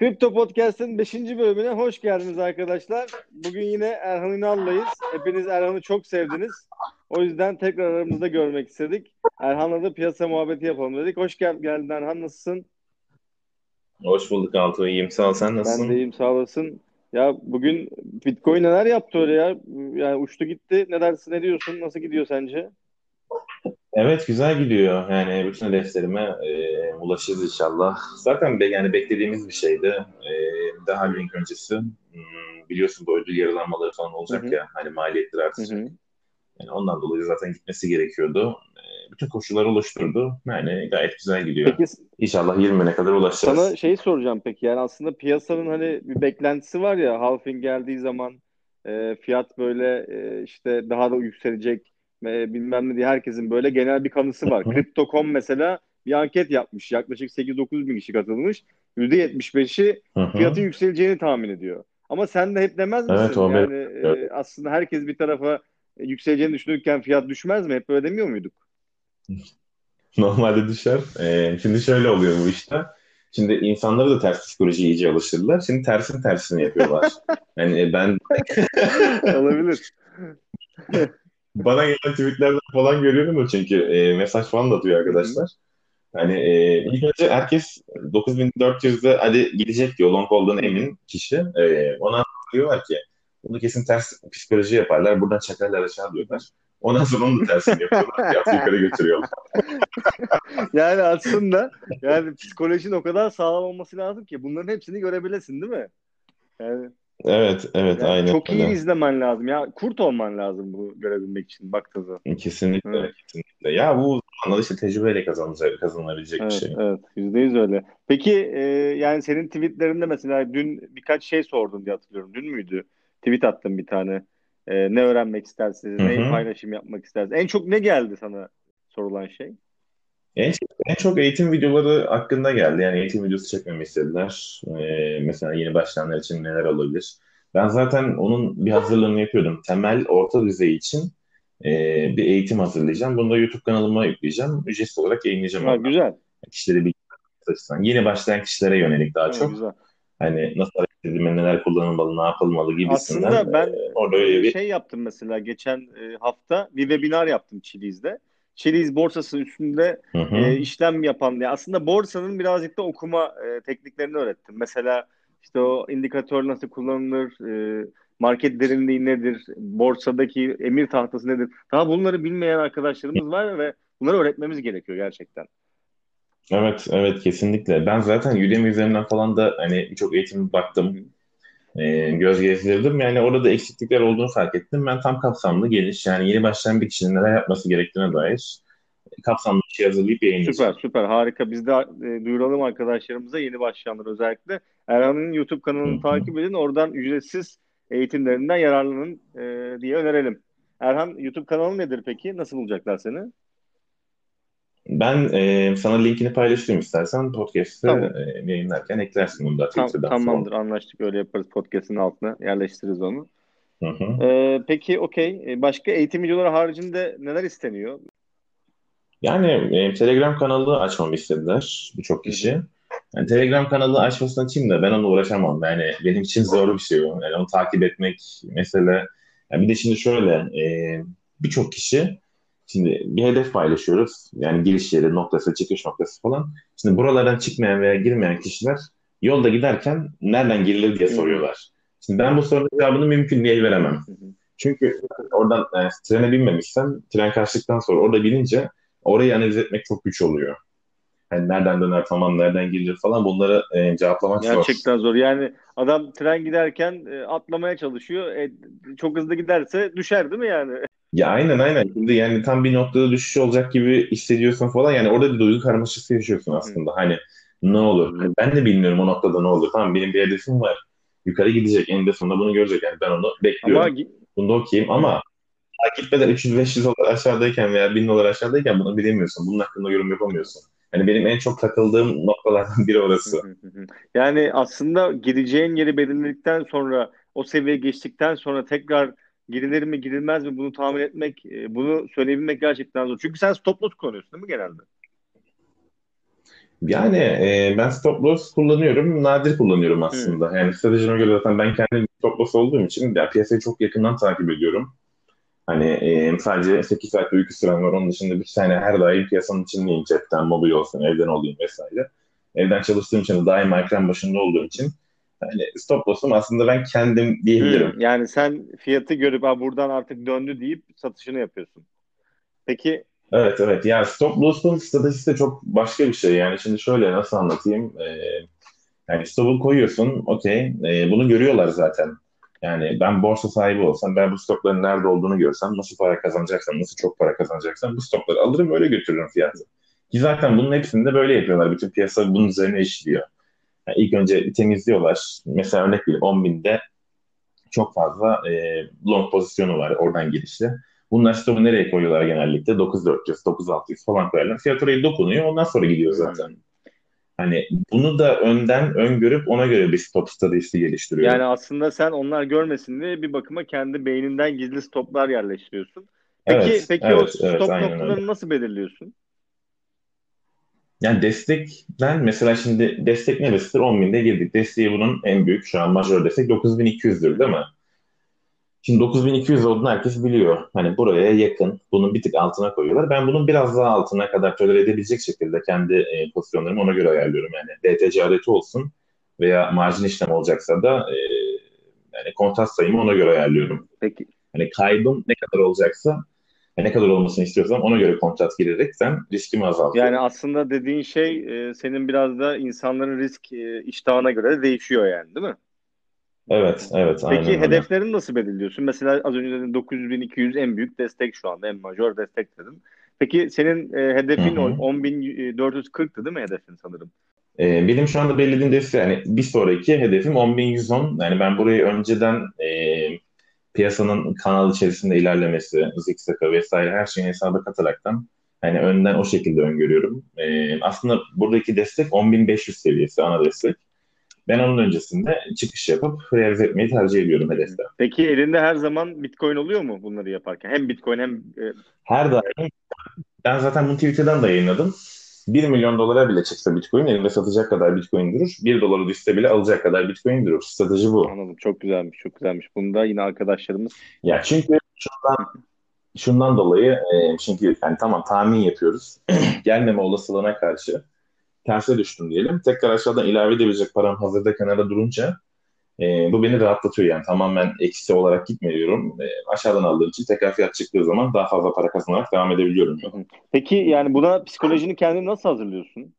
[0.00, 1.14] Kripto Podcast'ın 5.
[1.14, 3.10] bölümüne hoş geldiniz arkadaşlar.
[3.30, 4.88] Bugün yine Erhan Ünal'layız.
[5.12, 6.68] Hepiniz Erhan'ı çok sevdiniz.
[7.10, 9.12] O yüzden tekrar aramızda görmek istedik.
[9.40, 11.16] Erhan'la da piyasa muhabbeti yapalım dedik.
[11.16, 12.20] Hoş gel geldin Erhan.
[12.20, 12.64] Nasılsın?
[14.04, 14.88] Hoş bulduk Altuğ.
[14.88, 15.32] İyiyim sağ ol.
[15.32, 15.82] Sen nasılsın?
[15.82, 16.80] Ben de iyiyim sağ olasın.
[17.12, 17.88] Ya bugün
[18.26, 19.56] Bitcoin neler yaptı öyle ya?
[19.94, 20.86] Yani uçtu gitti.
[20.88, 21.80] Ne dersin, ne diyorsun?
[21.80, 22.70] Nasıl gidiyor sence?
[23.92, 25.10] Evet güzel gidiyor.
[25.10, 27.98] Yani bütün hedeflerime e, ulaşırız inşallah.
[28.16, 29.86] Zaten be, yani beklediğimiz bir şeydi.
[30.22, 30.32] E,
[30.86, 31.76] daha link öncesi.
[31.76, 34.54] Hmm, biliyorsun bu ödül yarılanmaları falan olacak Hı hı.
[34.54, 34.66] ya.
[34.74, 35.78] Hani maliyetleri Hı artacak.
[35.78, 35.88] hı.
[36.60, 38.56] Yani ondan dolayı zaten gitmesi gerekiyordu.
[38.76, 40.32] E, bütün koşulları oluşturdu.
[40.46, 41.74] Yani gayet güzel gidiyor.
[41.78, 43.58] Peki İnşallah 20'ne kadar ulaşacağız.
[43.58, 44.66] sana şeyi soracağım peki.
[44.66, 48.40] Yani aslında piyasanın hani bir beklentisi var ya halving geldiği zaman
[48.86, 54.04] e, fiyat böyle e, işte daha da yükselecek ve bilmem ne diye herkesin böyle genel
[54.04, 54.64] bir kanısı var.
[54.74, 56.92] Crypto.com mesela bir anket yapmış.
[56.92, 58.64] Yaklaşık 8-9 bin kişi katılmış.
[58.98, 60.38] %75'i Hı hı.
[60.38, 61.84] fiyatın yükseleceğini tahmin ediyor.
[62.08, 63.24] Ama sen de hep demez misin?
[63.24, 65.60] Evet o Yani e, aslında herkes bir tarafa
[65.98, 67.74] yükseleceğini düşünürken fiyat düşmez mi?
[67.74, 68.52] Hep öyle demiyor muyduk?
[70.18, 71.00] Normalde düşer.
[71.20, 72.76] Ee, şimdi şöyle oluyor bu işte.
[73.32, 75.60] Şimdi insanları da ters psikolojiye iyice alıştırdılar.
[75.60, 77.12] Şimdi tersin tersini yapıyorlar.
[77.56, 78.18] Yani ben
[79.34, 79.92] Olabilir.
[81.54, 85.50] Bana gelen tweetlerden falan görüyorum da çünkü e, mesaj falan da atıyor arkadaşlar.
[86.14, 87.78] Hani e, ilk önce herkes
[88.12, 91.36] 9400'de hadi gidecek diyor long olduğuna emin kişi.
[91.36, 92.96] E, ona diyorlar ki
[93.44, 95.20] bunu kesin ters psikoloji yaparlar.
[95.20, 96.42] Buradan çakarlar aşağı diyorlar.
[96.80, 98.30] Ondan sonra onun da tersini yapıyorlar.
[98.30, 99.30] Fiyatı yukarı götürüyorlar.
[100.72, 101.70] Yani aslında
[102.02, 105.88] yani psikolojinin o kadar sağlam olması lazım ki bunların hepsini görebilesin değil mi?
[106.60, 106.90] Yani,
[107.24, 108.72] Evet, evet yani aynen çok iyi öyle.
[108.72, 109.48] izlemen lazım.
[109.48, 112.20] Ya kurt olman lazım bu görebilmek için baktığın zaman.
[112.38, 113.70] Kesinlikle, Evet, kesinlikle.
[113.70, 116.74] Ya bu zamanlar işte tecrübeyle kazanılacak, kazanılabilecek bir evet, şey.
[116.78, 117.00] evet.
[117.16, 117.84] Yüzde yüz öyle.
[118.08, 118.60] Peki e,
[118.96, 122.34] yani senin tweetlerinde mesela dün birkaç şey sordun diye hatırlıyorum.
[122.34, 122.84] Dün müydü?
[123.22, 124.22] Tweet attın bir tane.
[124.66, 126.00] E, ne öğrenmek istersiniz?
[126.00, 126.30] Hı Neyi hı.
[126.30, 127.40] paylaşım yapmak istersiniz?
[127.40, 128.48] En çok ne geldi sana
[128.88, 129.52] sorulan şey?
[130.36, 130.52] En,
[130.86, 132.82] en çok eğitim videoları hakkında geldi.
[132.82, 134.62] Yani eğitim videosu çekmemi istediler.
[134.66, 137.14] Ee, mesela yeni başlayanlar için neler olabilir?
[137.54, 139.62] Ben zaten onun bir hazırlığını yapıyordum.
[139.66, 141.12] Temel orta düzey için
[141.64, 141.70] e,
[142.16, 143.16] bir eğitim hazırlayacağım.
[143.16, 144.62] Bunu da YouTube kanalıma yükleyeceğim.
[144.66, 146.14] Ücretsiz olarak yayınlayacağım Ha, güzel.
[146.50, 146.94] Kişileri bir
[147.48, 147.82] açısından.
[147.82, 149.50] Yeni başlayan kişilere yönelik daha Ha, çok.
[149.50, 149.72] güzel.
[150.18, 153.28] Hani nasıl hareket edilmeli, neler kullanılmalı, ne yapılmalı gibisinden.
[153.28, 157.60] Aslında ben e, orada öyle bir şey yaptım mesela geçen e, hafta bir webinar yaptım
[157.60, 158.18] Chili's'de.
[158.60, 161.48] Chili's borsasının üstünde hı hı, e, işlem yapan diye.
[161.48, 164.54] Aslında borsanın birazcık da okuma e, tekniklerini öğrettim.
[164.58, 165.06] Mesela
[165.42, 167.86] işte o indikatör nasıl kullanılır, e,
[168.18, 171.48] market derinliği nedir, borsadaki emir tahtası nedir.
[171.72, 175.46] Daha bunları bilmeyen arkadaşlarımız var ve bunları öğretmemiz gerekiyor gerçekten.
[176.50, 177.86] Evet, evet kesinlikle.
[177.86, 181.08] Ben zaten Udemy üzerinden falan da hani birçok eğitim baktım.
[181.76, 183.00] E, göz gezdirdim.
[183.00, 184.86] Yani orada da eksiklikler olduğunu fark ettim.
[184.86, 188.60] Ben tam kapsamlı geniş yani yeni başlayan bir kişinin neler yapması gerektiğine dair
[189.22, 190.76] kapsamlı bir şey hazırlayıp Süper yayınlayacağım.
[190.80, 191.50] süper harika.
[191.50, 194.60] Biz de e, duyuralım arkadaşlarımıza yeni başlayanlar özellikle.
[194.88, 196.02] Erhan'ın YouTube kanalını hı.
[196.02, 196.52] takip edin.
[196.52, 197.58] Oradan ücretsiz
[197.90, 200.42] eğitimlerinden yararlanın e, diye önerelim.
[200.80, 202.36] Erhan YouTube kanalı nedir peki?
[202.36, 203.18] Nasıl bulacaklar seni?
[204.90, 208.04] Ben e, sana linkini paylaşayım istersen podcast'te Tamam.
[208.04, 213.28] e, yayınlarken eklersin bunu da Twitter'dan tamamdır anlaştık öyle yaparız podcast'ın altına yerleştiririz onu.
[213.82, 214.24] Hı hı.
[214.24, 215.52] E, peki okey.
[215.52, 217.98] E, başka eğitim videoları haricinde neler isteniyor?
[219.22, 222.30] Yani e, Telegram kanalı açmamı istediler birçok hı.
[222.30, 222.60] kişi.
[223.16, 225.62] Yani Telegram kanalı açmasını için de ben onunla uğraşamam.
[225.62, 227.20] Yani benim için zor bir şey o.
[227.22, 229.06] Yani onu takip etmek mesela.
[229.52, 230.64] Yani bir de şimdi şöyle e,
[231.40, 232.20] birçok kişi
[232.72, 234.30] şimdi bir hedef paylaşıyoruz.
[234.34, 236.54] Yani giriş yeri noktası, çıkış noktası falan.
[236.76, 238.78] Şimdi buralardan çıkmayan veya girmeyen kişiler
[239.22, 241.70] yolda giderken nereden girilir diye soruyorlar.
[242.00, 244.00] Şimdi ben bu sorunun cevabını mümkün değil veremem.
[244.56, 245.00] Çünkü
[245.32, 248.68] oradan e, trene binmemişsen tren kaçtıktan sonra orada binince
[249.02, 250.56] orayı analiz etmek çok güç oluyor.
[251.30, 254.54] Hani nereden döner tamam nereden girilir falan bunları e, cevaplamak zor.
[254.54, 255.14] Gerçekten zor.
[255.14, 258.26] Yani adam tren giderken e, atlamaya çalışıyor.
[258.26, 258.50] E,
[258.96, 260.72] çok hızlı giderse düşer değil mi yani?
[261.12, 261.90] Ya aynen aynen.
[261.92, 264.92] Şimdi yani tam bir noktada düşüş olacak gibi hissediyorsun falan.
[264.92, 266.92] Yani orada bir duygu karmaşası yaşıyorsun aslında.
[266.96, 267.16] Hani
[267.62, 268.32] ne olur?
[268.38, 269.68] Ben de bilmiyorum o noktada ne olur.
[269.72, 270.78] Tamam benim bir hedefim var.
[271.26, 271.88] Yukarı gidecek.
[271.88, 272.82] Eninde sonunda bunu görecek.
[272.82, 273.96] Yani ben onu Ama bekliyorum.
[274.36, 274.92] Bunda okeyim Hı.
[274.92, 275.22] ama
[275.80, 279.46] daha gitmeden 300-500 dolar aşağıdayken veya 1000 dolar aşağıdayken bunu bilemiyorsun.
[279.46, 280.62] Bunun hakkında yorum yapamıyorsun.
[280.94, 283.56] Yani benim en çok takıldığım noktalardan biri orası.
[284.14, 289.14] Yani aslında gireceğin yeri belirledikten sonra o seviyeye geçtikten sonra tekrar
[289.50, 293.18] girilir mi girilmez mi bunu tahmin etmek, e, bunu söyleyebilmek gerçekten zor.
[293.22, 294.82] Çünkü sen stop loss kullanıyorsun değil mi genelde?
[296.82, 299.22] Yani e, ben stop loss kullanıyorum.
[299.22, 300.08] Nadir kullanıyorum Hmm.
[300.08, 300.58] aslında.
[300.58, 304.50] Yani stratejime göre zaten ben kendim stop loss olduğum için ya, piyasayı çok yakından takip
[304.50, 304.92] ediyorum.
[305.66, 307.92] Hani e, sadece 8 saat uyku sürem var.
[307.92, 310.04] Onun dışında bir tane her daim piyasanın içindeyim.
[310.04, 312.08] Cepten, mobil olsun, evden olayım vesaire.
[312.54, 314.90] Evden çalıştığım için de daim ekran başında olduğum için
[315.40, 317.92] hani stop loss'um aslında ben kendim diyebilirim.
[317.92, 318.00] Hmm.
[318.00, 321.86] Yani sen fiyatı görüp ha, buradan artık döndü deyip satışını yapıyorsun.
[322.66, 323.84] Peki Evet evet.
[323.84, 326.34] Yani stop loss'un stratejisi de çok başka bir şey.
[326.34, 327.94] Yani şimdi şöyle nasıl anlatayım?
[328.00, 328.18] Ee,
[329.08, 330.22] yani stop'u koyuyorsun.
[330.26, 330.74] Okey.
[330.84, 332.16] Ee, bunu görüyorlar zaten.
[332.62, 336.96] Yani ben borsa sahibi olsam, ben bu stokların nerede olduğunu görsem, nasıl para kazanacaksam, nasıl
[336.96, 339.64] çok para kazanacaksam bu stokları alırım öyle götürürüm fiyatı.
[340.12, 341.70] Ki zaten bunun hepsini de böyle yapıyorlar.
[341.70, 343.22] Bütün piyasa bunun üzerine işliyor.
[343.88, 345.40] Yani ilk önce temizliyorlar.
[345.46, 346.80] Mesela örnek veriyorum 10 binde
[347.70, 350.70] çok fazla e, long pozisyonu var oradan girişli.
[351.10, 352.78] Bunlar stopu nereye koyuyorlar genellikle?
[352.78, 354.58] 9400, 9600 falan koyarlar.
[354.58, 356.56] Fiyat orayı dokunuyor ondan sonra gidiyor zaten.
[357.36, 361.32] Hani bunu da önden öngörüp ona göre bir stop stratejisi geliştiriyor.
[361.32, 366.06] yani aslında sen onlar görmesin diye bir bakıma kendi beyninden gizli stoplar yerleştiriyorsun.
[366.44, 367.90] Peki Evet, peki o evet, evet, stop öyle.
[367.90, 369.14] noktalarını nasıl belirliyorsun?
[371.00, 373.80] Yani destekten mesela şimdi destek neresidir?
[373.80, 374.54] 10 binde girdik.
[374.54, 377.64] Desteği bunun en büyük şu an majör destek 9200'dür değil mi?
[378.82, 380.68] Şimdi 9200 olduğunu herkes biliyor.
[380.74, 381.80] Hani buraya yakın.
[381.92, 383.10] Bunun bir tık altına koyuyorlar.
[383.10, 387.52] Ben bunun biraz daha altına kadar tolere edebilecek şekilde kendi e, pozisyonlarımı ona göre ayarlıyorum.
[387.54, 388.92] Yani DTC adeti olsun
[389.40, 391.16] veya marjin işlem olacaksa da e,
[392.14, 393.88] yani kontrat sayımı ona göre ayarlıyorum.
[394.00, 396.24] Peki Hani kaybım ne kadar olacaksa
[396.78, 400.14] ne kadar olmasını istiyorsam ona göre kontrat girerekten riskimi yani azaltıyorum.
[400.18, 405.34] aslında dediğin şey e, senin biraz da insanların risk e, iştahına göre de değişiyor yani
[405.34, 405.56] değil mi?
[406.50, 407.60] Evet, evet, aynen Peki öyle.
[407.60, 408.84] hedeflerini nasıl belirliyorsun?
[408.84, 412.82] Mesela az önce dedin 900.200 en büyük destek şu anda, en majör destek dedin.
[413.18, 414.74] Peki senin e, hedefin o hı.
[414.78, 417.12] 10.440'tı değil mi hedefin sanırım?
[417.58, 421.22] Ee, benim şu anda belirlediğim destek yani bir sonraki hedefim 10.110.
[421.22, 422.89] Yani ben burayı önceden e,
[423.80, 428.26] piyasanın kanal içerisinde ilerlemesi, zikzaka vesaire her şeyi hesaba kataraktan
[428.64, 430.24] yani önden o şekilde öngörüyorum.
[430.36, 433.76] Ee, aslında buradaki destek 10.500 seviyesi ana destek.
[434.48, 437.82] Ben onun öncesinde çıkış yapıp realize etmeyi tercih ediyorum hedefte.
[437.98, 440.70] Peki elinde her zaman Bitcoin oluyor mu bunları yaparken?
[440.70, 441.64] Hem Bitcoin hem e,
[442.04, 442.70] Her daim
[443.44, 444.94] ben zaten bunu Twitter'dan da yayınladım.
[445.48, 448.56] 1 milyon dolara bile çıksa Bitcoin elinde satacak kadar Bitcoin durur.
[448.64, 450.62] 1 doları düşse bile alacak kadar Bitcoin durur.
[450.62, 451.28] Strateji bu.
[451.30, 451.56] anladım.
[451.56, 452.66] Çok güzelmiş, çok güzelmiş.
[452.76, 453.92] Bunu da yine arkadaşlarımız
[454.22, 455.46] Ya çünkü şundan,
[456.16, 459.16] şundan dolayı e, çünkü yani tamam tahmin yapıyoruz.
[459.64, 461.04] Gelmeme olasılığına karşı
[461.66, 462.60] terse düştüm diyelim.
[462.64, 465.36] Tekrar aşağıdan ilave edebilecek param hazırda kenara durunca
[466.00, 469.16] e, bu beni rahatlatıyor yani tamamen eksi olarak gitmiyorum.
[469.20, 473.00] E, aşağıdan aldığım için tekrar fiyat çıktığı zaman daha fazla para kazanarak devam edebiliyorum.
[473.52, 476.14] Peki yani buna psikolojini kendin nasıl hazırlıyorsun?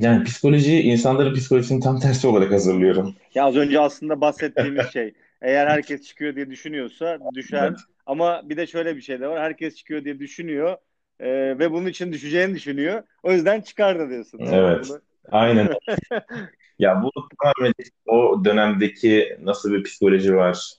[0.00, 3.14] Yani psikoloji, insanların psikolojisini tam tersi olarak hazırlıyorum.
[3.34, 5.14] Ya az önce aslında bahsettiğimiz şey.
[5.42, 7.68] Eğer herkes çıkıyor diye düşünüyorsa düşer.
[7.68, 7.78] Evet.
[8.06, 9.40] Ama bir de şöyle bir şey de var.
[9.40, 10.76] Herkes çıkıyor diye düşünüyor
[11.20, 11.28] e,
[11.58, 13.02] ve bunun için düşeceğini düşünüyor.
[13.22, 14.40] O yüzden çıkar da diyorsun.
[14.52, 14.88] Evet.
[14.88, 15.00] Bunu-
[15.32, 15.68] Aynen.
[16.78, 17.10] Ya bu
[17.42, 17.72] tamamen
[18.06, 20.72] o dönemdeki nasıl bir psikoloji var?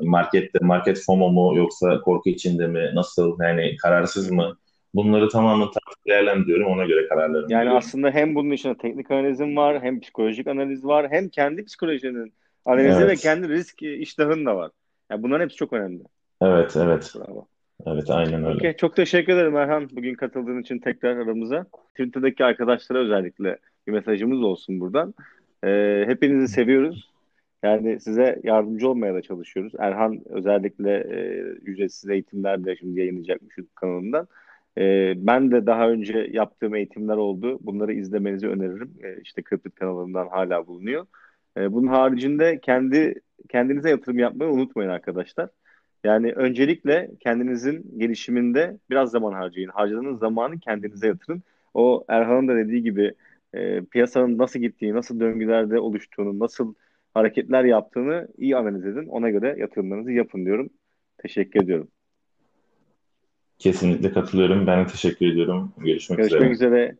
[0.00, 2.90] Markette, market FOMO mu yoksa korku içinde mi?
[2.94, 4.56] Nasıl yani kararsız mı?
[4.94, 6.66] Bunları tamamen tartıp değerlendiriyorum.
[6.66, 7.76] Ona göre kararlarımı Yani veriyorum.
[7.78, 12.32] aslında hem bunun içinde teknik analizin var, hem psikolojik analiz var, hem kendi psikolojinin
[12.64, 13.10] analizi Evet.
[13.10, 14.70] ve kendi risk iştahın da var.
[15.10, 16.02] Yani bunların hepsi çok önemli.
[16.42, 17.12] Evet, evet.
[17.16, 17.46] Bravo.
[17.86, 18.56] Evet, aynen öyle.
[18.56, 21.66] Okey, çok teşekkür ederim Erhan bugün katıldığın için tekrar aramıza.
[21.90, 25.14] Twitter'daki arkadaşlara özellikle bir mesajımız olsun buradan.
[25.64, 27.10] Ee, hepinizi seviyoruz.
[27.62, 29.72] Yani size yardımcı olmaya da çalışıyoruz.
[29.78, 34.28] Erhan özellikle e, ücretsiz eğitimler de şimdi yayınlayacakmış YouTube kanalından.
[34.78, 37.58] Ee, ben de daha önce yaptığım eğitimler oldu.
[37.60, 38.90] Bunları izlemenizi öneririm.
[39.04, 41.06] Ee, işte Kırpıt kanalından hala bulunuyor.
[41.56, 43.14] Ee, bunun haricinde kendi
[43.48, 45.48] kendinize yatırım yapmayı unutmayın arkadaşlar.
[46.04, 49.68] Yani öncelikle kendinizin gelişiminde biraz zaman harcayın.
[49.68, 51.42] Harcadığınız zamanı kendinize yatırın.
[51.74, 53.14] O Erhan'ın da dediği gibi
[53.56, 56.74] e, piyasanın nasıl gittiği, nasıl döngülerde oluştuğunu, nasıl
[57.14, 59.06] hareketler yaptığını iyi analiz edin.
[59.06, 60.70] Ona göre yatırımlarınızı yapın diyorum.
[61.18, 61.88] Teşekkür ediyorum.
[63.58, 64.66] Kesinlikle katılıyorum.
[64.66, 65.72] Ben de teşekkür ediyorum.
[65.78, 66.52] Görüşmek Görüşmek üzere.
[66.52, 66.96] üzere.